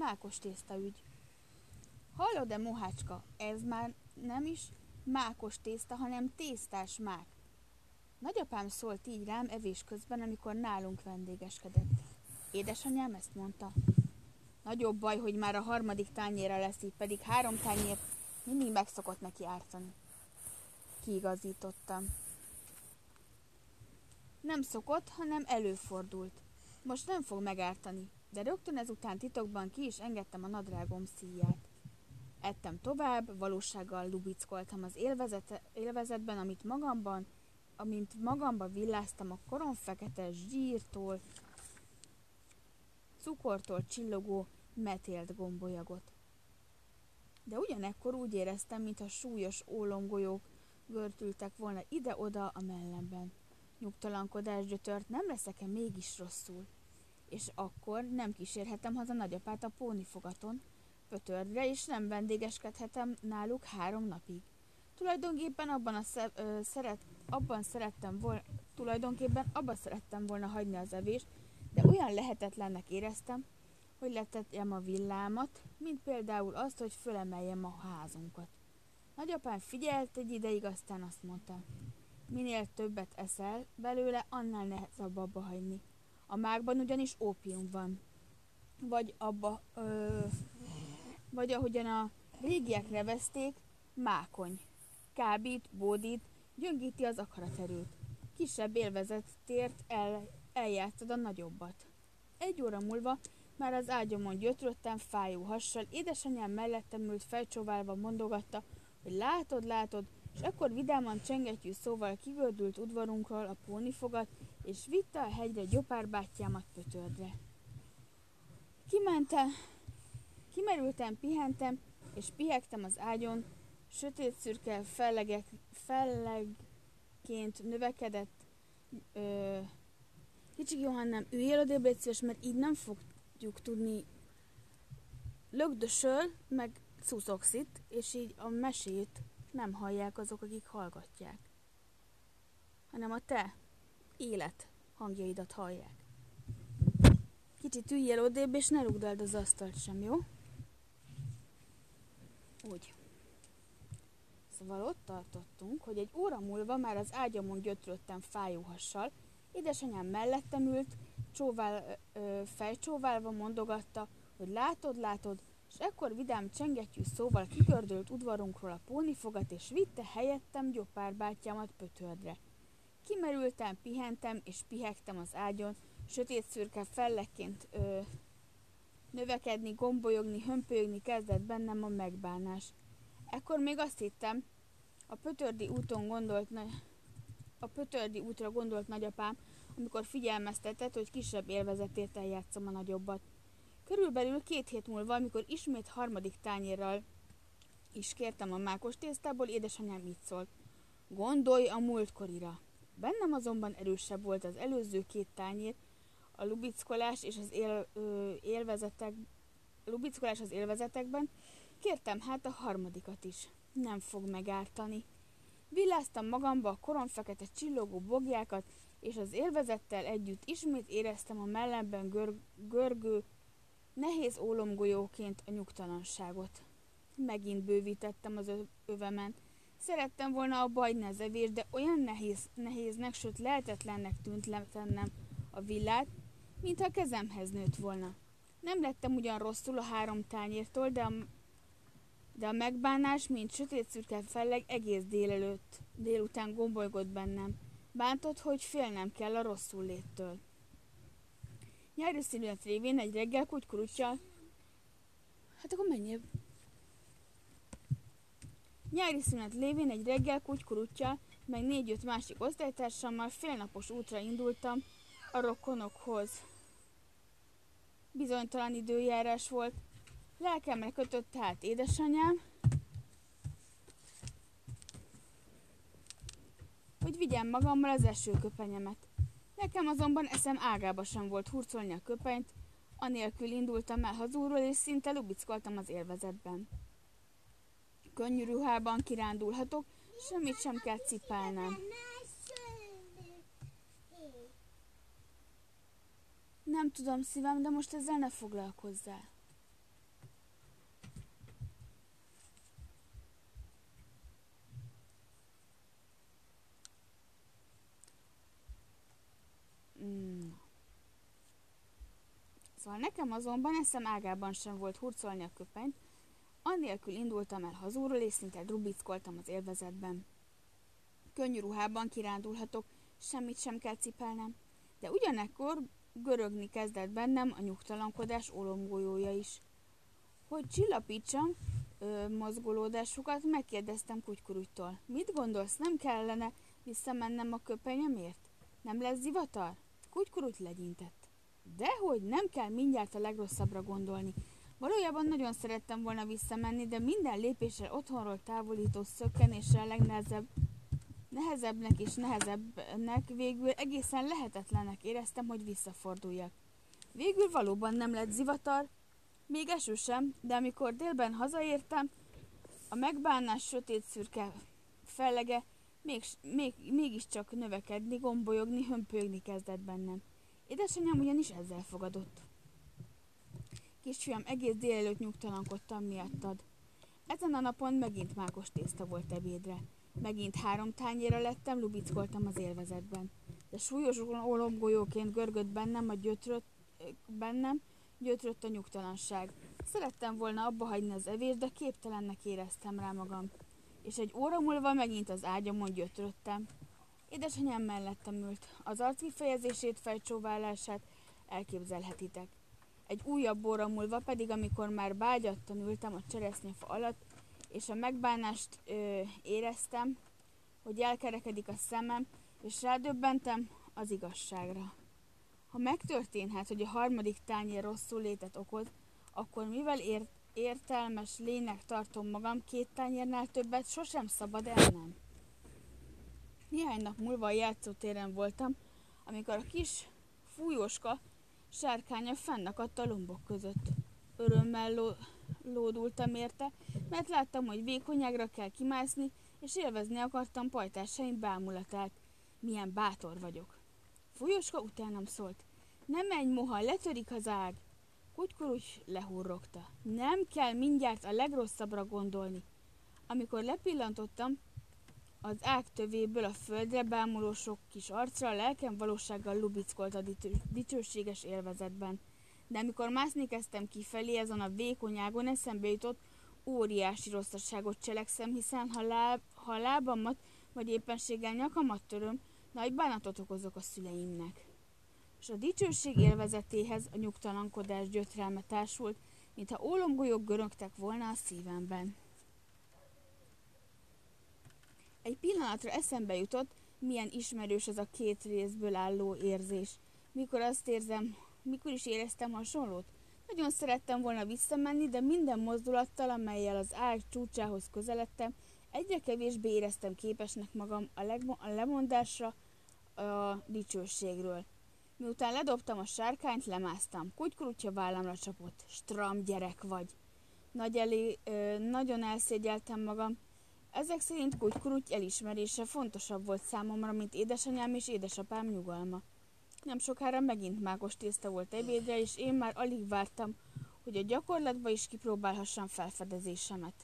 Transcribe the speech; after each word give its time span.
Mákos 0.00 0.38
tészta 0.38 0.78
ügy. 0.78 1.04
Hallod-e, 2.16 2.58
mohácska, 2.58 3.24
ez 3.36 3.62
már 3.62 3.92
nem 4.14 4.46
is 4.46 4.60
mákos 5.04 5.60
tészta, 5.60 5.94
hanem 5.94 6.34
tésztás 6.34 6.98
mák. 6.98 7.26
Nagyapám 8.18 8.68
szólt 8.68 9.06
így 9.06 9.24
rám 9.24 9.46
evés 9.50 9.84
közben, 9.84 10.20
amikor 10.20 10.54
nálunk 10.54 11.02
vendégeskedett. 11.02 11.90
Édesanyám 12.50 13.14
ezt 13.14 13.34
mondta. 13.34 13.72
Nagyobb 14.62 14.96
baj, 14.96 15.18
hogy 15.18 15.34
már 15.34 15.54
a 15.54 15.60
harmadik 15.60 16.12
tányérra 16.12 16.58
lesz 16.58 16.82
így, 16.82 16.94
pedig 16.96 17.20
három 17.20 17.56
tányér 17.56 17.98
mindig 18.44 18.72
meg 18.72 18.88
szokott 18.88 19.20
neki 19.20 19.46
ártani. 19.46 19.94
Kiigazítottam. 21.00 22.06
Nem 24.40 24.62
szokott, 24.62 25.08
hanem 25.08 25.42
előfordult. 25.46 26.40
Most 26.82 27.06
nem 27.06 27.22
fog 27.22 27.42
megártani, 27.42 28.10
de 28.30 28.42
rögtön 28.42 28.76
ezután 28.76 29.18
titokban 29.18 29.70
ki 29.70 29.84
is 29.84 29.98
engedtem 29.98 30.44
a 30.44 30.48
nadrágom 30.48 31.04
szíját. 31.04 31.68
Ettem 32.40 32.80
tovább, 32.80 33.38
valósággal 33.38 34.08
lubickoltam 34.08 34.82
az 34.82 34.96
élvezet, 34.96 35.62
élvezetben, 35.74 36.38
amit 36.38 36.64
magamban, 36.64 37.26
amint 37.76 38.14
magamba 38.22 38.68
villáztam 38.68 39.30
a 39.30 39.38
koron 39.48 39.74
fekete 39.74 40.32
zsírtól, 40.32 41.20
cukortól 43.20 43.86
csillogó 43.86 44.46
metélt 44.74 45.36
gombolyagot. 45.36 46.12
De 47.44 47.58
ugyanekkor 47.58 48.14
úgy 48.14 48.34
éreztem, 48.34 48.82
mintha 48.82 49.08
súlyos 49.08 49.62
ólomgolyók 49.66 50.42
görtültek 50.86 51.56
volna 51.56 51.80
ide-oda 51.88 52.48
a 52.48 52.60
mellemben. 52.60 53.32
Nyugtalankodás 53.80 54.64
gyötört, 54.64 55.08
nem 55.08 55.26
leszek-e 55.26 55.66
mégis 55.66 56.18
rosszul? 56.18 56.66
És 57.28 57.50
akkor 57.54 58.04
nem 58.04 58.32
kísérhetem 58.32 58.94
haza 58.94 59.12
nagyapát 59.12 59.64
a 59.64 59.68
pónifogaton, 59.68 60.62
pötördre, 61.08 61.68
és 61.68 61.86
nem 61.86 62.08
vendégeskedhetem 62.08 63.16
náluk 63.20 63.64
három 63.64 64.04
napig. 64.04 64.42
Tulajdonképpen 64.94 65.68
abban, 65.68 65.94
a 65.94 66.02
sze, 66.02 66.30
ö, 66.34 66.58
szeret, 66.62 67.06
abban 67.28 67.62
szerettem 67.62 68.18
volna, 68.18 68.42
tulajdonképpen 68.74 69.46
abban 69.52 69.76
szerettem 69.76 70.26
volna 70.26 70.46
hagyni 70.46 70.76
az 70.76 70.92
evést, 70.92 71.26
de 71.72 71.82
olyan 71.86 72.14
lehetetlennek 72.14 72.90
éreztem, 72.90 73.44
hogy 73.98 74.12
letetjem 74.12 74.72
a 74.72 74.78
villámat, 74.78 75.62
mint 75.78 76.02
például 76.02 76.54
azt, 76.54 76.78
hogy 76.78 76.94
fölemeljem 76.94 77.64
a 77.64 77.76
házunkat. 77.82 78.48
Nagyapám 79.16 79.58
figyelt 79.58 80.16
egy 80.16 80.30
ideig, 80.30 80.64
aztán 80.64 81.02
azt 81.02 81.22
mondta, 81.22 81.60
minél 82.30 82.66
többet 82.74 83.12
eszel 83.16 83.66
belőle, 83.74 84.26
annál 84.28 84.66
nehezebb 84.66 85.16
abba 85.16 85.40
hagyni. 85.40 85.80
A 86.26 86.36
mágban 86.36 86.78
ugyanis 86.78 87.16
ópium 87.18 87.70
van. 87.70 88.00
Vagy 88.78 89.14
abba, 89.18 89.62
ö, 89.74 90.20
vagy 91.30 91.52
ahogyan 91.52 91.86
a 91.86 92.10
régiek 92.40 92.90
nevezték, 92.90 93.56
mákony. 93.94 94.60
Kábít, 95.12 95.68
bódít, 95.70 96.22
gyöngíti 96.54 97.04
az 97.04 97.18
akaraterőt. 97.18 97.96
Kisebb 98.36 98.76
élvezetért 98.76 99.84
el, 99.86 100.28
eljátszod 100.52 101.10
a 101.10 101.16
nagyobbat. 101.16 101.86
Egy 102.38 102.62
óra 102.62 102.80
múlva 102.80 103.18
már 103.56 103.72
az 103.72 103.90
ágyomon 103.90 104.38
gyötröttem 104.38 104.98
fájó 104.98 105.42
hassal, 105.42 105.86
édesanyám 105.90 106.50
mellettem 106.50 107.02
ült 107.02 107.22
felcsóválva 107.22 107.94
mondogatta, 107.94 108.62
hogy 109.02 109.12
látod, 109.12 109.64
látod, 109.64 110.04
és 110.34 110.40
akkor 110.40 110.72
vidáman 110.72 111.20
csengetjű 111.20 111.72
szóval 111.72 112.16
kivördült 112.16 112.78
udvarunkról 112.78 113.46
a 113.46 113.56
pónifogat, 113.66 114.28
és 114.62 114.86
vitte 114.88 115.20
a 115.20 115.30
hegyre 115.30 115.64
gyopárbátyámat 115.64 116.64
pötördre. 116.72 117.32
Kimentem, 118.88 119.48
kimerültem, 120.52 121.18
pihentem, 121.18 121.80
és 122.14 122.26
pihegtem 122.36 122.84
az 122.84 122.98
ágyon, 122.98 123.44
sötét 123.88 124.34
szürke 124.38 124.82
fellegek, 124.82 125.44
fellegként 125.72 127.62
növekedett. 127.62 128.46
Ö, 129.12 129.58
kicsi 130.56 130.78
Johannám, 130.78 131.26
üljél 131.30 131.60
odébb, 131.60 131.82
légy 131.82 132.20
mert 132.20 132.44
így 132.44 132.56
nem 132.56 132.74
fogjuk 132.74 133.60
tudni 133.62 134.04
lögdösöl, 135.50 136.22
meg 136.48 136.70
szuszogszit, 137.02 137.82
és 137.88 138.14
így 138.14 138.34
a 138.36 138.48
mesét 138.48 139.22
nem 139.52 139.72
hallják 139.72 140.18
azok, 140.18 140.42
akik 140.42 140.66
hallgatják, 140.66 141.38
hanem 142.90 143.10
a 143.10 143.18
te 143.18 143.54
élet 144.16 144.68
hangjaidat 144.94 145.52
hallják. 145.52 146.04
Kicsit 147.60 147.90
üljél 147.90 148.22
odébb, 148.22 148.54
és 148.54 148.68
ne 148.68 148.82
rugdald 148.82 149.20
az 149.20 149.34
asztalt 149.34 149.80
sem, 149.80 150.02
jó? 150.02 150.16
Úgy. 152.62 152.94
Szóval 154.58 154.82
ott 154.82 155.04
tartottunk, 155.04 155.82
hogy 155.82 155.98
egy 155.98 156.10
óra 156.14 156.40
múlva 156.40 156.76
már 156.76 156.96
az 156.96 157.08
ágyamon 157.12 157.60
gyötröttem 157.60 158.20
fájóhassal, 158.20 159.12
édesanyám 159.52 160.06
mellettem 160.06 160.66
ült, 160.66 160.96
csóvál, 161.32 161.98
ö, 162.12 162.42
fejcsóválva 162.44 163.30
mondogatta, 163.30 164.08
hogy 164.36 164.48
látod, 164.48 164.96
látod, 164.96 165.42
és 165.72 165.78
ekkor 165.78 166.14
vidám 166.14 166.50
csengettyű 166.50 167.02
szóval 167.02 167.46
kigördült 167.46 168.10
udvarunkról 168.10 168.70
a 168.70 168.80
pónifogat, 168.84 169.52
és 169.52 169.70
vitte 169.70 170.04
helyettem 170.04 170.70
gyopárbátyámat 170.70 171.72
pötördre. 171.76 172.36
Kimerültem, 173.04 173.78
pihentem, 173.82 174.40
és 174.44 174.60
pihegtem 174.68 175.18
az 175.18 175.34
ágyon, 175.34 175.76
sötét 176.08 176.44
szürke 176.48 176.84
fellekként 176.84 177.68
ö, 177.70 178.00
növekedni, 179.10 179.72
gombolyogni, 179.72 180.42
hömpölyögni 180.42 181.02
kezdett 181.02 181.40
bennem 181.40 181.82
a 181.82 181.88
megbánás. 181.88 182.72
Ekkor 183.26 183.58
még 183.58 183.78
azt 183.78 183.98
hittem, 183.98 184.44
a 185.06 185.14
pötördi 185.14 185.68
úton 185.68 186.08
gondolt, 186.08 186.48
a 187.58 187.66
pötördi 187.66 188.20
útra 188.20 188.50
gondolt 188.50 188.88
nagyapám, 188.88 189.36
amikor 189.76 190.04
figyelmeztetett, 190.04 190.94
hogy 190.94 191.10
kisebb 191.10 191.48
élvezetért 191.48 192.16
eljátszom 192.16 192.66
a 192.66 192.70
nagyobbat. 192.70 193.20
Körülbelül 193.90 194.42
két 194.42 194.68
hét 194.68 194.86
múlva, 194.86 195.14
amikor 195.14 195.44
ismét 195.46 195.88
harmadik 195.88 196.34
tányérral 196.40 197.02
is 197.92 198.12
kértem 198.12 198.52
a 198.52 198.56
mákos 198.56 198.96
tésztából, 198.96 199.46
édesanyám 199.46 200.06
így 200.06 200.20
szólt. 200.24 200.48
Gondolj 201.08 201.66
a 201.66 201.78
múltkorira. 201.78 202.60
Bennem 202.94 203.32
azonban 203.32 203.74
erősebb 203.74 204.22
volt 204.22 204.44
az 204.44 204.56
előző 204.56 205.04
két 205.06 205.26
tányér, 205.34 205.74
a 206.32 206.44
lubickolás 206.44 207.22
és 207.22 207.38
az 207.38 207.52
él, 207.52 207.88
ö, 207.92 208.32
élvezetek, 208.42 209.14
lubickolás 209.84 210.40
az 210.40 210.50
élvezetekben, 210.50 211.30
kértem 211.80 212.20
hát 212.20 212.46
a 212.46 212.50
harmadikat 212.50 213.24
is. 213.24 213.48
Nem 213.72 214.00
fog 214.00 214.26
megártani. 214.26 215.04
Villáztam 215.68 216.28
magamba 216.28 216.68
a 216.68 216.78
koronfekete 216.80 217.44
csillogó 217.54 218.00
bogjákat, 218.00 218.64
és 219.00 219.16
az 219.16 219.32
élvezettel 219.32 220.04
együtt 220.04 220.42
ismét 220.44 220.88
éreztem 220.88 221.40
a 221.40 221.44
mellemben 221.44 222.08
gör, 222.08 222.34
görgő, 222.56 223.24
nehéz 223.94 224.38
ólomgolyóként 224.38 225.42
a 225.46 225.50
nyugtalanságot. 225.50 226.62
Megint 227.14 227.64
bővítettem 227.64 228.36
az 228.36 228.50
övemen. 228.86 229.34
Szerettem 229.76 230.32
volna 230.32 230.62
a 230.62 230.68
baj 230.68 230.92
nezevés, 230.92 231.50
de 231.50 231.66
olyan 231.70 232.00
nehéz, 232.00 232.48
nehéznek, 232.54 233.14
sőt 233.14 233.38
lehetetlennek 233.38 234.12
tűnt 234.22 234.46
letennem 234.46 235.06
a 235.50 235.60
villát, 235.60 236.06
mintha 236.60 236.84
a 236.84 236.90
kezemhez 236.90 237.50
nőtt 237.50 237.76
volna. 237.76 238.14
Nem 238.60 238.80
lettem 238.80 239.14
ugyan 239.14 239.38
rosszul 239.38 239.78
a 239.78 239.82
három 239.82 240.26
tányértól, 240.26 240.88
de 240.88 241.02
a, 241.02 241.12
de 242.32 242.46
a 242.46 242.52
megbánás, 242.52 243.26
mint 243.26 243.52
sötét 243.52 243.88
szürke 243.88 244.22
felleg 244.22 244.64
egész 244.66 245.04
délelőtt, 245.04 245.78
délután 245.96 246.54
gombolygott 246.54 247.06
bennem. 247.06 247.54
Bántott, 247.92 248.38
hogy 248.38 248.62
félnem 248.62 249.12
kell 249.12 249.36
a 249.36 249.42
rosszul 249.42 249.84
léttől. 249.84 250.38
Nyári 252.00 252.22
színület 252.22 252.64
révén 252.64 252.98
egy 252.98 253.14
reggel 253.14 253.46
kutykurutja... 253.46 254.06
Hát 255.62 255.72
akkor 255.72 255.86
menjél. 255.88 256.20
Nyári 258.90 259.20
szünet 259.20 259.54
lévén 259.54 259.90
egy 259.90 260.06
reggel 260.06 260.40
kutykurutja, 260.40 261.18
meg 261.44 261.62
négy-öt 261.62 262.04
másik 262.04 262.36
osztálytársammal 262.42 263.28
félnapos 263.28 263.90
útra 263.90 264.18
indultam 264.18 264.82
a 265.32 265.40
rokonokhoz. 265.40 266.30
Bizonytalan 268.12 268.74
időjárás 268.74 269.48
volt. 269.48 269.74
Lelkemre 270.38 270.90
kötött 270.90 271.30
tehát 271.30 271.62
édesanyám, 271.62 272.40
hogy 277.00 277.16
vigyem 277.16 277.48
magammal 277.48 277.90
az 277.90 278.04
esőköpenyemet. 278.04 279.09
Nekem 279.60 279.86
azonban 279.86 280.26
eszem 280.26 280.56
ágába 280.58 281.04
sem 281.04 281.28
volt 281.28 281.48
hurcolni 281.48 281.92
a 281.92 282.00
köpenyt, 282.04 282.54
anélkül 282.96 283.46
indultam 283.46 284.04
el 284.04 284.12
hazúról, 284.12 284.58
és 284.58 284.76
szinte 284.76 285.12
lubickoltam 285.12 285.76
az 285.76 285.88
élvezetben. 285.88 286.68
Könnyű 288.14 288.44
ruhában 288.44 288.98
kirándulhatok, 288.98 289.84
semmit 290.28 290.60
sem 290.60 290.76
kell 290.76 290.98
cipálnom. 290.98 291.76
Nem 296.64 296.90
tudom, 296.90 297.22
szívem, 297.22 297.62
de 297.62 297.68
most 297.68 297.94
ezzel 297.94 298.18
ne 298.18 298.30
foglalkozzál. 298.30 299.28
Szóval 312.90 313.08
nekem 313.08 313.32
azonban 313.32 313.74
eszem 313.80 314.06
ágában 314.06 314.52
sem 314.52 314.78
volt 314.78 314.96
hurcolni 314.96 315.42
a 315.42 315.50
köpenyt, 315.54 315.96
annélkül 316.62 317.14
indultam 317.14 317.64
el 317.64 317.72
hazúról, 317.72 318.16
és 318.16 318.32
szinte 318.32 318.64
drubickoltam 318.64 319.38
az 319.38 319.48
élvezetben. 319.48 320.26
Könnyű 321.32 321.60
ruhában 321.60 322.08
kirándulhatok, 322.08 322.84
semmit 323.18 323.58
sem 323.58 323.78
kell 323.78 323.94
cipelnem, 323.94 324.54
de 325.00 325.10
ugyanekkor 325.10 325.82
görögni 326.12 326.68
kezdett 326.68 327.10
bennem 327.10 327.54
a 327.56 327.60
nyugtalankodás 327.60 328.50
olomgolyója 328.50 329.32
is. 329.32 329.62
Hogy 330.48 330.66
csillapítsam 330.66 331.56
ö, 331.98 332.28
mozgolódásukat, 332.28 333.42
megkérdeztem 333.42 334.22
kutykurugytól. 334.22 335.00
Mit 335.06 335.32
gondolsz, 335.32 335.76
nem 335.76 335.96
kellene 335.96 336.52
visszamennem 336.84 337.52
a 337.52 337.60
köpenyemért? 337.62 338.50
Nem 338.82 339.00
lesz 339.00 339.18
zivatar? 339.18 339.76
Kutykuruty 340.08 340.62
legyintett. 340.62 341.19
Dehogy, 341.76 342.22
nem 342.22 342.48
kell 342.48 342.68
mindjárt 342.68 343.14
a 343.14 343.18
legrosszabbra 343.18 343.82
gondolni. 343.82 344.34
Valójában 344.78 345.26
nagyon 345.26 345.52
szerettem 345.52 346.02
volna 346.02 346.24
visszamenni, 346.24 346.86
de 346.86 346.98
minden 346.98 347.38
lépéssel 347.38 347.92
otthonról 347.92 348.42
távolító 348.42 349.02
szökkenéssel 349.02 349.86
legnehezebb 349.86 350.46
nehezebbnek 351.28 351.98
és 351.98 352.14
nehezebbnek 352.14 353.28
végül 353.34 353.70
egészen 353.70 354.26
lehetetlennek 354.26 355.02
éreztem, 355.02 355.46
hogy 355.46 355.64
visszaforduljak. 355.64 356.52
Végül 357.12 357.50
valóban 357.50 357.94
nem 357.94 358.12
lett 358.12 358.30
zivatar, 358.30 358.88
még 359.46 359.68
eső 359.68 359.94
sem, 359.94 360.34
de 360.40 360.54
amikor 360.54 360.94
délben 360.94 361.34
hazaértem, 361.34 362.10
a 362.88 362.94
megbánás 362.94 363.62
sötét 363.62 364.04
szürke 364.04 364.52
fellege 365.04 365.64
még, 366.02 366.22
még, 366.42 366.74
mégiscsak 366.90 367.50
növekedni, 367.50 368.16
gombolyogni, 368.16 368.84
hömpögni 368.84 369.38
kezdett 369.42 369.80
bennem. 369.80 370.22
Édesanyám 370.70 371.18
ugyanis 371.18 371.50
ezzel 371.50 371.82
fogadott. 371.82 372.42
Kisfiam, 374.00 374.42
egész 374.46 374.74
délelőtt 374.74 375.18
nyugtalankodtam 375.18 376.04
miattad. 376.04 376.64
Ezen 377.26 377.54
a 377.54 377.60
napon 377.60 377.94
megint 377.94 378.34
mákos 378.34 378.70
tészta 378.70 379.06
volt 379.06 379.32
ebédre. 379.32 379.76
Megint 380.22 380.56
három 380.56 380.92
tányéra 380.92 381.38
lettem, 381.38 381.80
lubickoltam 381.80 382.46
az 382.46 382.58
élvezetben. 382.58 383.30
De 383.70 383.76
súlyos 383.76 384.18
olomgolyóként 384.44 385.32
görgött 385.32 385.66
bennem 385.66 386.08
a 386.08 386.14
gyötrött, 386.14 386.66
bennem, 387.26 387.80
gyötrött 388.18 388.64
a 388.64 388.68
nyugtalanság. 388.68 389.52
Szerettem 389.84 390.36
volna 390.36 390.66
abba 390.66 390.84
hagyni 390.84 391.12
az 391.12 391.26
evést, 391.26 391.58
de 391.58 391.68
képtelennek 391.68 392.44
éreztem 392.44 392.98
rá 392.98 393.12
magam. 393.12 393.50
És 394.02 394.18
egy 394.18 394.32
óra 394.34 394.60
múlva 394.60 394.92
megint 394.92 395.28
az 395.28 395.44
ágyamon 395.44 395.92
gyötröttem. 395.92 396.66
Édesanyám 397.30 397.82
mellettem 397.82 398.34
ült. 398.34 398.66
Az 398.84 399.00
arckifejezését, 399.00 400.00
fejcsóválását 400.00 401.00
elképzelhetitek. 401.48 402.48
Egy 403.06 403.20
újabb 403.24 403.64
óra 403.64 403.88
múlva 403.88 404.18
pedig, 404.18 404.50
amikor 404.50 404.88
már 404.88 405.16
bágyattan 405.16 405.80
ültem 405.80 406.14
a 406.14 406.22
cseresznyefa 406.30 406.86
alatt, 406.86 407.24
és 407.68 407.88
a 407.88 407.94
megbánást 407.94 408.78
ö, 408.84 409.20
éreztem, 409.42 410.18
hogy 410.82 411.00
elkerekedik 411.00 411.68
a 411.68 411.76
szemem, 411.76 412.26
és 412.62 412.82
rádöbbentem 412.82 413.70
az 413.94 414.10
igazságra. 414.10 414.94
Ha 415.68 415.78
megtörténhet, 415.78 416.68
hogy 416.68 416.82
a 416.82 416.88
harmadik 416.88 417.38
tányér 417.44 417.82
rosszul 417.82 418.20
létet 418.20 418.56
okoz, 418.56 418.86
akkor 419.32 419.66
mivel 419.66 419.98
ért, 419.98 420.30
értelmes 420.52 421.38
lénynek 421.38 421.84
tartom 421.84 422.30
magam, 422.30 422.64
két 422.64 422.88
tányérnál 422.94 423.46
többet 423.46 423.90
sosem 423.90 424.26
szabad 424.26 424.66
elnem. 424.66 425.14
Néhány 426.70 427.02
nap 427.02 427.18
múlva 427.18 427.46
a 427.46 427.50
játszótéren 427.50 428.32
voltam, 428.32 428.76
amikor 429.24 429.54
a 429.54 429.62
kis 429.70 430.08
fújóska 430.48 431.20
sárkánya 431.68 432.34
fennakadt 432.34 432.98
a 432.98 433.06
lombok 433.06 433.44
között. 433.44 433.88
Örömmel 434.36 434.94
ló, 434.94 435.10
lódultam 435.62 436.34
érte, 436.34 436.72
mert 437.08 437.28
láttam, 437.28 437.66
hogy 437.66 437.84
vékonyágra 437.84 438.46
kell 438.46 438.68
kimászni, 438.68 439.32
és 439.60 439.76
élvezni 439.76 440.16
akartam 440.16 440.70
pajtásaim 440.70 441.40
bámulatát. 441.40 442.20
Milyen 442.60 442.92
bátor 442.92 443.40
vagyok. 443.40 443.78
Fújóska 444.32 444.80
utánam 444.80 445.24
szólt. 445.24 445.64
Nem 446.06 446.26
menj, 446.26 446.52
moha, 446.52 446.80
letörik 446.80 447.30
az 447.30 447.48
ág. 447.48 447.74
Kutykurucs 448.34 448.98
lehurrogta. 449.04 449.86
Nem 450.02 450.46
kell 450.46 450.72
mindjárt 450.72 451.24
a 451.24 451.32
legrosszabbra 451.32 452.04
gondolni. 452.04 452.64
Amikor 453.26 453.62
lepillantottam, 453.62 454.58
az 455.40 455.56
ág 455.62 455.84
tövéből 455.94 456.44
a 456.44 456.52
földre 456.52 457.02
bámuló 457.02 457.52
sok 457.52 457.78
kis 457.90 458.10
arcra 458.10 458.48
a 458.48 458.54
lelkem 458.54 458.96
valósággal 458.96 459.58
lubickolt 459.58 460.14
a 460.14 460.22
dicsőséges 460.70 461.44
élvezetben. 461.44 462.20
De 462.66 462.78
amikor 462.78 463.08
mászni 463.08 463.46
kezdtem 463.46 463.88
kifelé 463.88 464.36
azon 464.36 464.60
a 464.60 464.68
vékony 464.68 465.18
ágon, 465.18 465.48
eszembe 465.48 465.88
jutott, 465.88 466.18
óriási 466.64 467.30
rosszaságot 467.30 468.00
cselekszem, 468.02 468.52
hiszen 468.52 468.88
ha, 468.90 469.02
láb, 469.02 469.40
ha 469.54 469.78
lábamat 469.78 470.42
vagy 470.72 470.88
éppenséggel 470.88 471.54
nyakamat 471.54 472.02
töröm, 472.06 472.40
nagy 472.72 472.92
bánatot 472.92 473.38
okozok 473.38 473.76
a 473.76 473.80
szüleimnek. 473.80 474.64
És 475.40 475.48
a 475.48 475.56
dicsőség 475.56 476.18
élvezetéhez 476.18 477.08
a 477.12 477.16
nyugtalankodás 477.16 478.08
gyötrelme 478.08 478.60
társult, 478.66 479.16
mintha 479.54 479.82
ólomgolyók 479.82 480.44
görögtek 480.44 480.96
volna 480.96 481.28
a 481.28 481.34
szívemben. 481.34 482.14
Egy 485.22 485.36
pillanatra 485.36 485.90
eszembe 485.90 486.36
jutott, 486.36 486.74
milyen 486.98 487.28
ismerős 487.30 487.88
az 487.88 487.98
a 487.98 488.08
két 488.10 488.42
részből 488.42 488.94
álló 488.94 489.36
érzés. 489.36 489.98
Mikor 490.32 490.60
azt 490.60 490.88
érzem, 490.88 491.36
mikor 491.62 491.92
is 491.92 492.06
éreztem 492.06 492.52
hasonlót? 492.52 493.04
Nagyon 493.46 493.70
szerettem 493.70 494.20
volna 494.20 494.44
visszamenni, 494.44 495.08
de 495.08 495.20
minden 495.20 495.58
mozdulattal, 495.58 496.30
amelyel 496.30 496.76
az 496.76 496.94
ág 496.94 497.20
csúcsához 497.28 497.88
közeledtem, 497.90 498.54
egyre 498.90 499.18
kevésbé 499.18 499.70
éreztem 499.70 500.14
képesnek 500.14 500.72
magam 500.72 501.08
a, 501.14 501.22
legmo- 501.22 501.60
a 501.60 501.68
lemondásra 501.68 502.54
a 503.14 503.62
dicsőségről. 503.66 504.64
Miután 505.16 505.52
ledobtam 505.52 505.98
a 505.98 506.04
sárkányt, 506.04 506.64
lemásztam. 506.64 507.34
Kutykurutya 507.34 507.92
vállamra 507.92 508.36
csapott. 508.36 508.84
Stram 508.86 509.44
gyerek 509.44 509.82
vagy. 509.82 510.10
Nagy 510.72 510.96
elé, 510.96 511.38
ö, 511.44 511.78
nagyon 511.78 512.22
elszégyeltem 512.22 513.02
magam. 513.02 513.38
Ezek 513.90 514.20
szerint 514.20 514.58
kutykuruty 514.58 515.14
elismerése 515.14 515.84
fontosabb 515.84 516.44
volt 516.44 516.62
számomra, 516.62 517.12
mint 517.12 517.34
édesanyám 517.34 517.94
és 517.94 518.08
édesapám 518.08 518.66
nyugalma. 518.66 519.22
Nem 519.82 519.98
sokára 519.98 520.40
megint 520.40 520.80
mágos 520.80 521.16
tészta 521.16 521.50
volt 521.50 521.74
ebédre, 521.74 522.20
és 522.20 522.36
én 522.36 522.54
már 522.54 522.72
alig 522.76 523.08
vártam, 523.08 523.56
hogy 524.04 524.16
a 524.16 524.22
gyakorlatba 524.22 524.88
is 524.88 525.06
kipróbálhassam 525.06 525.86
felfedezésemet. 525.86 526.94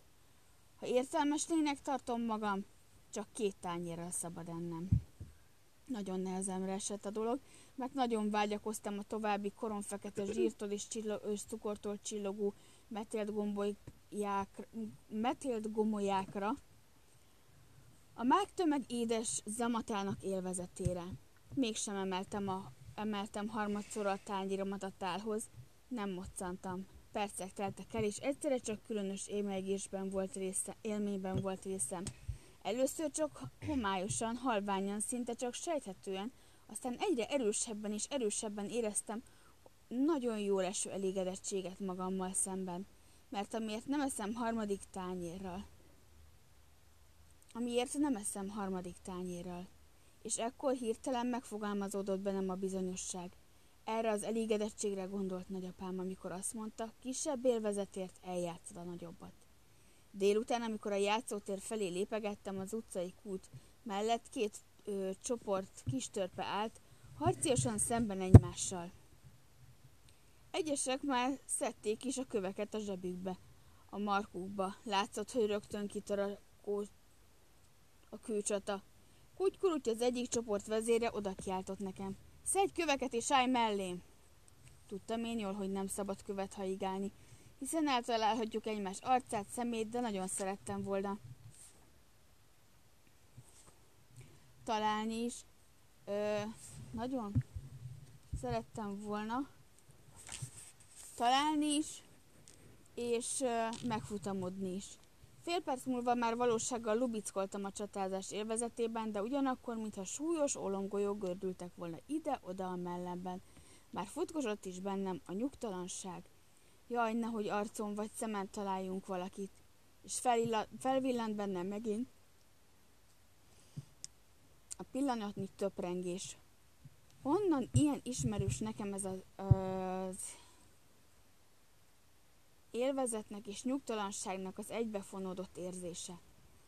Ha 0.77 0.87
értelmes 0.87 1.49
lénynek 1.49 1.81
tartom 1.81 2.23
magam, 2.23 2.65
csak 3.11 3.27
két 3.33 3.57
tányérral 3.61 4.11
szabad 4.11 4.49
ennem. 4.49 4.89
Nagyon 5.85 6.21
nehezemre 6.21 6.73
esett 6.73 7.05
a 7.05 7.11
dolog, 7.11 7.41
mert 7.75 7.95
nagyon 7.95 8.31
vágyakoztam 8.31 8.99
a 8.99 9.03
további 9.03 9.51
koronfekete 9.51 10.25
zsírtól 10.25 10.69
és, 10.69 10.89
csillog, 10.89 11.23
és 11.33 11.43
cukortól 11.43 11.99
csillogó 12.03 12.55
metélt, 12.89 13.33
gombolyák, 15.73 16.35
a 18.19 18.23
mágtömeg 18.23 18.83
édes 18.87 19.43
zamatának 19.45 20.23
élvezetére. 20.23 21.05
Mégsem 21.55 21.97
emeltem, 21.97 22.49
a, 22.49 22.73
emeltem 22.95 23.49
harmadszor 23.49 24.07
a 24.07 24.19
tányéromat 24.25 24.83
a 24.83 24.93
tálhoz, 24.99 25.43
nem 25.89 26.11
moccantam. 26.11 26.87
Percek 27.13 27.53
teltek 27.53 27.95
el, 27.95 28.05
és 28.05 28.17
egyszerre 28.17 28.59
csak 28.59 28.83
különös 28.83 29.29
émelygésben 29.29 30.09
volt 30.11 30.35
része, 30.35 30.77
élményben 30.81 31.37
volt 31.37 31.65
részem. 31.65 32.03
Először 32.63 33.11
csak 33.11 33.41
homályosan, 33.67 34.37
halványan, 34.37 35.01
szinte 35.01 35.35
csak 35.35 35.55
sejthetően, 35.55 36.33
aztán 36.67 36.97
egyre 36.99 37.27
erősebben 37.27 37.93
és 37.93 38.05
erősebben 38.05 38.69
éreztem 38.69 39.23
nagyon 39.89 40.39
jó 40.39 40.59
eső 40.59 40.91
elégedettséget 40.91 41.79
magammal 41.79 42.33
szemben, 42.33 42.87
mert 43.29 43.55
amiért 43.55 43.87
nem 43.87 44.01
eszem 44.01 44.35
harmadik 44.35 44.81
tányérral. 44.91 45.67
Amiért 47.57 47.99
nem 47.99 48.17
eszem 48.17 48.49
harmadik 48.49 48.97
tányérral. 49.03 49.69
És 50.23 50.37
ekkor 50.37 50.73
hirtelen 50.73 51.27
megfogalmazódott 51.27 52.21
bennem 52.21 52.49
a 52.49 52.55
bizonyosság. 52.55 53.37
Erre 53.85 54.11
az 54.11 54.23
elégedettségre 54.23 55.05
gondolt 55.05 55.49
nagyapám, 55.49 55.99
amikor 55.99 56.33
azt 56.33 56.55
mondta, 56.55 56.93
kisebb 57.01 57.45
élvezetért 57.45 58.19
eljátszod 58.23 58.77
a 58.77 58.83
nagyobbat. 58.83 59.33
Délután, 60.11 60.63
amikor 60.63 60.93
a 60.93 60.97
játszótér 60.97 61.61
felé 61.61 61.89
lépegettem 61.89 62.59
az 62.59 62.73
utcai 62.73 63.15
kút 63.23 63.49
mellett, 63.83 64.29
két 64.29 64.59
ö, 64.85 65.11
csoport 65.23 65.83
kis 65.85 66.11
törpe 66.11 66.45
állt, 66.45 66.81
harciasan 67.15 67.79
szemben 67.79 68.21
egymással. 68.21 68.93
Egyesek 70.51 71.03
már 71.03 71.41
szedték 71.45 72.05
is 72.05 72.17
a 72.17 72.25
köveket 72.25 72.75
a 72.75 72.79
zsebükbe, 72.79 73.39
a 73.91 73.99
markukba. 73.99 74.75
Látszott, 74.83 75.31
hogy 75.31 75.47
rögtön 75.47 75.87
kitör 75.87 76.39
a, 78.17 78.27
kőcsata. 78.27 78.83
Kutykurutty 79.35 79.89
az 79.91 80.01
egyik 80.01 80.29
csoport 80.29 80.67
vezére 80.67 81.11
oda 81.13 81.35
kiáltott 81.35 81.79
nekem. 81.79 82.17
Szedj 82.45 82.73
köveket 82.73 83.13
és 83.13 83.33
állj 83.33 83.47
mellém! 83.47 84.03
Tudtam 84.87 85.25
én 85.25 85.39
jól, 85.39 85.53
hogy 85.53 85.71
nem 85.71 85.87
szabad 85.87 86.23
követ 86.23 86.55
haigálni, 86.55 87.13
hiszen 87.59 87.89
eltalálhatjuk 87.89 88.67
egymás 88.67 88.99
arcát, 89.01 89.49
szemét, 89.49 89.89
de 89.89 90.01
nagyon 90.01 90.27
szerettem 90.27 90.83
volna. 90.83 91.19
Találni 94.65 95.25
is. 95.25 95.35
Ö, 96.05 96.41
nagyon 96.93 97.33
szerettem 98.41 99.01
volna 99.01 99.49
találni 101.15 101.67
is, 101.67 102.03
és 102.95 103.41
ö, 103.41 103.69
megfutamodni 103.87 104.75
is. 104.75 104.85
Fél 105.47 105.61
perc 105.61 105.85
múlva 105.85 106.15
már 106.15 106.37
valósággal 106.37 106.99
lubickoltam 106.99 107.65
a 107.65 107.71
csatázás 107.71 108.31
élvezetében, 108.31 109.13
de 109.13 109.23
ugyanakkor, 109.23 109.77
mintha 109.77 110.05
súlyos 110.05 110.57
olomgolyók 110.57 111.19
gördültek 111.19 111.75
volna 111.75 111.97
ide-oda 112.07 112.69
a 112.69 112.77
mellemben. 112.77 113.43
Már 113.91 114.07
futkosott 114.07 114.65
is 114.65 114.81
bennem 114.81 115.21
a 115.25 115.33
nyugtalanság. 115.33 116.23
Jaj, 116.89 117.13
nehogy 117.13 117.49
arcom 117.49 117.95
vagy 117.95 118.11
szemen 118.13 118.51
találjunk 118.51 119.07
valakit. 119.07 119.51
És 120.03 120.21
felvillant 120.79 121.35
bennem 121.35 121.67
megint 121.67 122.09
a 124.77 124.83
pillanatnyi 124.91 125.49
töprengés. 125.57 126.39
Honnan 127.23 127.69
ilyen 127.73 128.01
ismerős 128.03 128.59
nekem 128.59 128.93
ez 128.93 129.05
az, 129.05 129.23
az 129.37 130.17
élvezetnek 132.71 133.47
és 133.47 133.63
nyugtalanságnak 133.63 134.59
az 134.59 134.71
egybefonódott 134.71 135.57
érzése. 135.57 136.21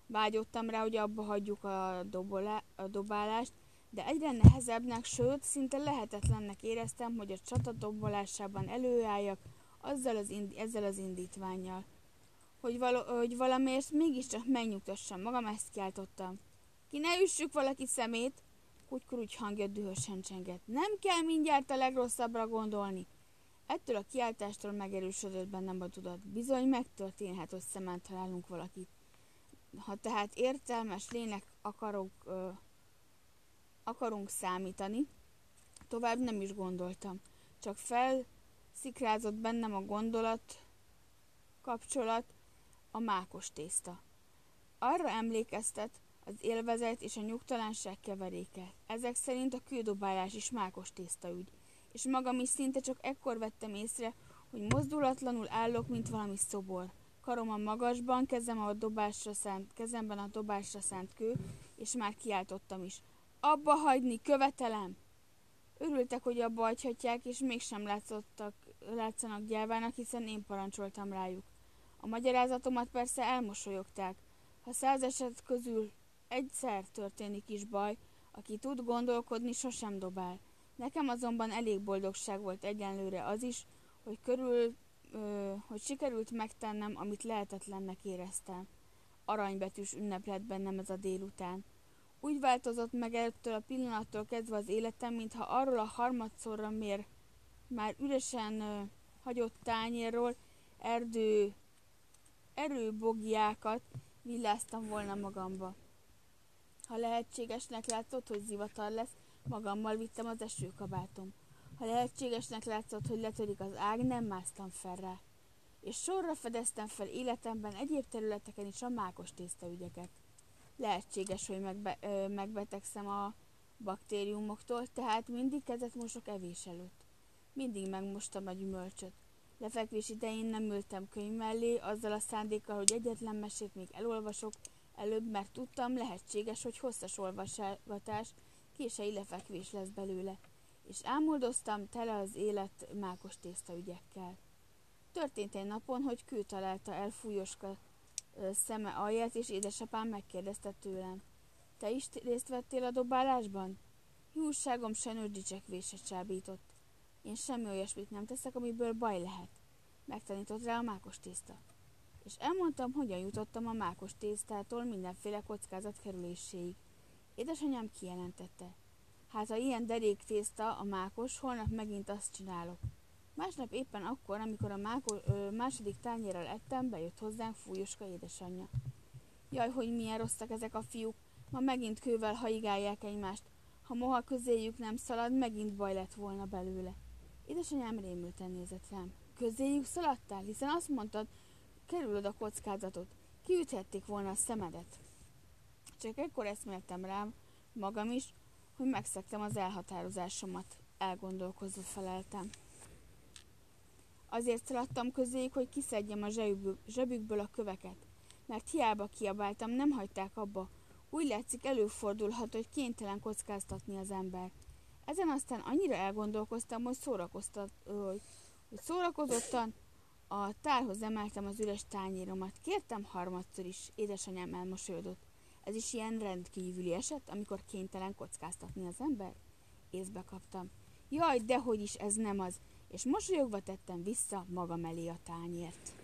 Vágyottam 0.07 0.71
rá, 0.71 0.81
hogy 0.81 0.97
abba 0.97 1.23
hagyjuk 1.23 1.64
a, 1.64 2.02
dobolá, 2.07 2.62
a 2.76 2.87
dobálást, 2.87 3.52
de 3.90 4.07
egyre 4.07 4.33
nehezebbnek, 4.33 5.05
sőt, 5.05 5.43
szinte 5.43 5.78
lehetetlennek 5.78 6.62
éreztem, 6.62 7.17
hogy 7.17 7.31
a 7.31 7.38
csata 7.38 7.73
dobolásában 7.73 8.69
előálljak 8.69 9.38
azzal 9.81 10.17
az 10.17 10.31
indi, 10.31 10.59
ezzel 10.59 10.85
az 10.85 10.99
indítványjal. 10.99 11.85
Hogy, 12.61 12.78
val- 12.78 13.09
hogy 13.09 13.37
valamiért 13.37 13.90
mégiscsak 13.90 14.47
megnyugtassam 14.47 15.21
magam, 15.21 15.47
ezt 15.47 15.71
kiáltottam. 15.71 16.40
Ki 16.90 16.99
ne 16.99 17.21
üssük 17.23 17.52
valaki 17.52 17.87
szemét! 17.87 18.43
Kutykurugy 18.88 19.35
hangja 19.35 19.67
dühösen 19.67 20.21
csengett. 20.21 20.62
Nem 20.64 20.99
kell 21.00 21.21
mindjárt 21.21 21.71
a 21.71 21.76
legrosszabbra 21.76 22.49
gondolni. 22.49 23.07
Ettől 23.69 23.97
a 23.97 24.03
kiáltástól 24.03 24.73
megerősödött 24.73 25.49
bennem 25.49 25.81
a 25.81 25.89
tudat. 25.89 26.21
Bizony 26.21 26.69
megtörténhet, 26.69 27.51
hogy 27.51 27.61
szemen 27.61 28.03
találunk 28.03 28.47
valakit. 28.47 28.89
Ha 29.79 29.95
tehát 29.95 30.35
értelmes 30.35 31.11
lények 31.11 31.47
akarok, 31.63 32.11
ö, 32.25 32.49
akarunk 33.85 34.29
számítani, 34.29 35.07
tovább 35.89 36.19
nem 36.19 36.41
is 36.41 36.55
gondoltam. 36.55 37.21
Csak 37.61 37.77
felszikrázott 37.77 39.35
bennem 39.35 39.75
a 39.75 39.81
gondolat, 39.81 40.67
kapcsolat, 41.61 42.35
a 42.91 42.99
mákos 42.99 43.53
tészta. 43.53 44.03
Arra 44.79 45.09
emlékeztet, 45.09 46.01
az 46.25 46.35
élvezet 46.41 47.03
és 47.03 47.17
a 47.17 47.21
nyugtalanság 47.21 48.01
keveréke. 48.01 48.75
Ezek 48.87 49.15
szerint 49.15 49.55
a 49.55 49.63
kődobálás 49.65 50.35
is 50.35 50.51
mákos 50.51 50.93
tészta 50.93 51.31
ügy 51.31 51.58
és 51.99 52.05
magam 52.05 52.38
is 52.38 52.49
szinte 52.49 52.81
csak 52.81 52.97
ekkor 53.00 53.38
vettem 53.38 53.75
észre, 53.75 54.14
hogy 54.50 54.73
mozdulatlanul 54.75 55.47
állok, 55.50 55.88
mint 55.88 56.09
valami 56.09 56.37
szobor. 56.37 56.93
Karom 57.21 57.50
a 57.50 57.57
magasban, 57.57 58.26
kezem 58.26 58.61
a 58.61 58.73
dobásra 58.73 59.35
szánt, 59.35 59.73
kezemben 59.73 60.19
a 60.19 60.26
dobásra 60.26 60.81
szánt 60.81 61.14
kő, 61.14 61.35
és 61.76 61.93
már 61.93 62.14
kiáltottam 62.14 62.83
is. 62.83 63.02
Abba 63.40 63.75
hagyni, 63.75 64.23
követelem! 64.23 64.97
Örültek, 65.78 66.23
hogy 66.23 66.40
abba 66.40 66.62
hagyhatják, 66.62 67.25
és 67.25 67.38
mégsem 67.38 67.83
látszottak, 67.83 68.55
látszanak 68.95 69.45
gyávának, 69.45 69.95
hiszen 69.95 70.23
én 70.23 70.45
parancsoltam 70.47 71.12
rájuk. 71.12 71.45
A 71.97 72.07
magyarázatomat 72.07 72.88
persze 72.88 73.23
elmosolyogták. 73.23 74.17
Ha 74.62 74.73
száz 74.73 75.02
eset 75.02 75.43
közül 75.43 75.90
egyszer 76.28 76.85
történik 76.93 77.49
is 77.49 77.64
baj, 77.64 77.97
aki 78.33 78.57
tud 78.57 78.85
gondolkodni, 78.85 79.52
sosem 79.52 79.99
dobál. 79.99 80.38
Nekem 80.78 81.08
azonban 81.08 81.50
elég 81.50 81.80
boldogság 81.80 82.40
volt 82.40 82.64
egyenlőre 82.64 83.25
az 83.25 83.42
is, 83.42 83.66
hogy 84.04 84.18
körül, 84.23 84.76
ö, 85.12 85.54
hogy 85.66 85.80
sikerült 85.80 86.30
megtennem, 86.30 86.92
amit 86.97 87.23
lehetetlennek 87.23 88.04
éreztem. 88.04 88.68
Aranybetűs 89.25 89.92
ünnep 89.92 90.26
lett 90.26 90.42
bennem 90.42 90.78
ez 90.78 90.90
a 90.90 90.97
délután. 90.97 91.64
Úgy 92.20 92.40
változott 92.40 92.92
meg 92.92 93.14
ettől 93.14 93.54
a 93.54 93.62
pillanattól 93.66 94.25
kezdve 94.25 94.56
az 94.56 94.68
életem, 94.68 95.14
mintha 95.14 95.44
arról 95.44 95.78
a 95.78 95.85
harmadszorra 95.85 96.70
mér 96.70 97.06
már 97.66 97.94
üresen 97.99 98.61
ö, 98.61 98.82
hagyott 99.23 99.54
tányérról 99.62 100.35
erdő 100.78 101.54
erőbogiákat 102.54 103.82
villáztam 104.23 104.88
volna 104.88 105.14
magamba. 105.14 105.75
Ha 106.87 106.97
lehetségesnek 106.97 107.90
látszott, 107.90 108.28
hogy 108.28 108.40
zivatar 108.40 108.90
lesz, 108.90 109.16
Magammal 109.49 109.97
vittem 109.97 110.26
az 110.26 110.43
esőkabátom. 110.43 111.35
Ha 111.78 111.87
lehetségesnek 111.87 112.64
látszott, 112.64 113.07
hogy 113.07 113.21
letörik 113.21 113.61
az 113.61 113.76
ág, 113.76 114.05
nem 114.05 114.25
másztam 114.25 114.69
fel 114.69 114.97
rá. 114.97 115.21
És 115.81 115.97
sorra 115.97 116.35
fedeztem 116.35 116.87
fel 116.87 117.07
életemben 117.07 117.75
egyéb 117.75 118.05
területeken 118.11 118.67
is 118.67 118.83
a 118.83 118.88
mákos 118.88 119.33
tésztaügyeket. 119.35 120.09
Lehetséges, 120.76 121.47
hogy 121.47 121.61
megbe, 121.61 121.99
ö, 122.00 122.28
megbetegszem 122.28 123.09
a 123.09 123.35
baktériumoktól, 123.85 124.87
tehát 124.87 125.28
mindig 125.28 125.64
kezet 125.64 125.95
mosok 125.95 126.28
evés 126.28 126.67
előtt. 126.67 127.05
Mindig 127.52 127.88
megmostam 127.88 128.47
a 128.47 128.52
gyümölcsöt. 128.52 129.12
Lefekvés 129.59 130.09
idején 130.09 130.47
nem 130.47 130.62
ültem 130.62 131.09
könyv 131.09 131.37
mellé, 131.37 131.76
azzal 131.76 132.12
a 132.12 132.19
szándékkal, 132.19 132.76
hogy 132.76 132.93
egyetlen 132.93 133.37
mesét 133.37 133.75
még 133.75 133.88
elolvasok, 133.93 134.52
előbb, 134.95 135.31
mert 135.31 135.52
tudtam, 135.52 135.97
lehetséges, 135.97 136.62
hogy 136.62 136.78
hosszas 136.78 137.19
olvasgatás 137.19 138.35
késői 138.78 139.12
lefekvés 139.12 139.70
lesz 139.70 139.88
belőle, 139.88 140.38
és 140.82 141.00
ámuldoztam 141.04 141.88
tele 141.88 142.16
az 142.16 142.35
élet 142.35 142.88
mákos 142.94 143.35
tészta 143.40 143.76
ügyekkel. 143.76 144.38
Történt 145.12 145.54
egy 145.54 145.66
napon, 145.66 146.02
hogy 146.02 146.25
kő 146.25 146.42
találta 146.42 146.94
el 146.94 147.11
fújoska 147.11 147.76
szeme 148.52 148.90
alját, 148.90 149.35
és 149.35 149.49
édesapám 149.49 150.08
megkérdezte 150.08 150.73
tőlem. 150.80 151.23
Te 151.78 151.90
is 151.90 152.08
részt 152.12 152.49
vettél 152.49 152.85
a 152.85 152.90
dobálásban? 152.90 153.78
Hiúságom 154.32 154.92
sajnos 154.92 155.30
dicsekvése 155.30 155.97
csábított. 155.97 156.75
Én 157.23 157.35
semmi 157.35 157.66
olyasmit 157.66 158.11
nem 158.11 158.26
teszek, 158.26 158.54
amiből 158.56 158.92
baj 158.92 159.20
lehet. 159.20 159.50
Megtanított 160.04 160.64
rá 160.64 160.78
a 160.78 160.82
mákos 160.82 161.20
tészta. 161.20 161.58
És 162.25 162.35
elmondtam, 162.37 162.92
hogyan 162.92 163.18
jutottam 163.18 163.66
a 163.66 163.73
mákos 163.73 164.16
tésztától 164.18 164.85
mindenféle 164.85 165.40
kockázat 165.40 165.99
kerüléséig. 166.02 166.75
Édesanyám 167.38 167.90
kijelentette. 167.90 168.76
Hát 169.28 169.49
ha 169.49 169.57
ilyen 169.57 169.87
derék 169.87 170.23
tészta 170.23 170.78
a 170.78 170.85
mákos, 170.85 171.38
holnap 171.38 171.68
megint 171.71 172.11
azt 172.11 172.35
csinálok. 172.35 172.78
Másnap 173.35 173.73
éppen 173.73 174.04
akkor, 174.04 174.40
amikor 174.40 174.71
a 174.71 174.76
máko, 174.76 175.16
ö, 175.26 175.50
második 175.50 175.97
tányérral 176.00 176.47
ettem, 176.47 176.88
bejött 176.88 177.18
hozzánk 177.18 177.54
fújoska 177.54 178.07
édesanyja. 178.07 178.68
Jaj, 179.50 179.71
hogy 179.71 179.95
milyen 179.95 180.18
rosszak 180.18 180.50
ezek 180.50 180.75
a 180.75 180.83
fiúk, 180.83 181.14
ma 181.50 181.61
megint 181.61 181.99
kővel 181.99 182.35
haigálják 182.35 183.04
egymást. 183.04 183.42
Ha 183.83 183.95
moha 183.95 184.21
közéjük 184.21 184.78
nem 184.78 184.97
szalad, 184.97 185.33
megint 185.33 185.73
baj 185.73 185.95
lett 185.95 186.14
volna 186.14 186.45
belőle. 186.45 186.95
Édesanyám 187.47 187.99
rémülten 187.99 188.50
nézett 188.50 188.88
rám. 188.90 189.12
Közéjük 189.35 189.85
szaladtál, 189.85 190.42
hiszen 190.42 190.68
azt 190.68 190.88
mondtad, 190.88 191.26
kerülöd 191.87 192.25
a 192.25 192.35
kockázatot. 192.38 193.14
Kiüthették 193.45 194.07
volna 194.07 194.30
a 194.30 194.35
szemedet. 194.35 195.08
Csak 196.00 196.19
ekkor 196.19 196.47
eszméltem 196.47 197.05
rám 197.05 197.35
magam 197.73 198.11
is, 198.11 198.35
hogy 198.76 198.87
megszektem 198.87 199.40
az 199.40 199.57
elhatározásomat. 199.57 200.76
Elgondolkozva 200.99 201.83
feleltem. 201.83 202.50
Azért 204.28 204.64
szaladtam 204.64 205.12
közéjük, 205.12 205.52
hogy 205.52 205.69
kiszedjem 205.69 206.23
a 206.23 206.28
zsebükből 206.87 207.40
a 207.40 207.49
köveket, 207.52 208.07
mert 208.47 208.71
hiába 208.71 209.07
kiabáltam, 209.07 209.71
nem 209.71 209.90
hagyták 209.90 210.37
abba. 210.37 210.69
Úgy 211.11 211.28
látszik, 211.28 211.67
előfordulhat, 211.67 212.52
hogy 212.52 212.69
kénytelen 212.69 213.21
kockáztatni 213.21 213.97
az 213.97 214.11
ember. 214.11 214.50
Ezen 215.05 215.28
aztán 215.28 215.61
annyira 215.61 215.95
elgondolkoztam, 215.95 216.83
hogy, 216.83 216.97
szórakoztat, 216.97 217.71
hogy, 217.85 218.21
hogy 218.69 218.81
szórakozottan 218.81 219.75
a 220.28 220.61
tárhoz 220.61 221.02
emeltem 221.02 221.47
az 221.47 221.61
üres 221.61 221.85
tányéromat. 221.88 222.52
Kértem 222.62 223.05
harmadszor 223.05 223.67
is, 223.67 223.90
édesanyám 223.95 224.55
elmosolyodott. 224.55 225.27
Ez 225.69 225.75
is 225.75 225.93
ilyen 225.93 226.19
rendkívüli 226.19 226.93
eset, 226.93 227.31
amikor 227.31 227.61
kénytelen 227.65 228.15
kockáztatni 228.15 228.87
az 228.87 228.95
ember? 228.99 229.35
Észbe 229.91 230.23
kaptam. 230.23 230.71
Jaj, 231.09 231.39
dehogy 231.39 231.81
is 231.81 231.95
ez 231.95 232.15
nem 232.15 232.41
az, 232.41 232.61
és 232.89 233.05
mosolyogva 233.05 233.61
tettem 233.61 234.03
vissza 234.03 234.47
magam 234.49 234.85
elé 234.85 235.09
a 235.09 235.19
tányért. 235.23 235.98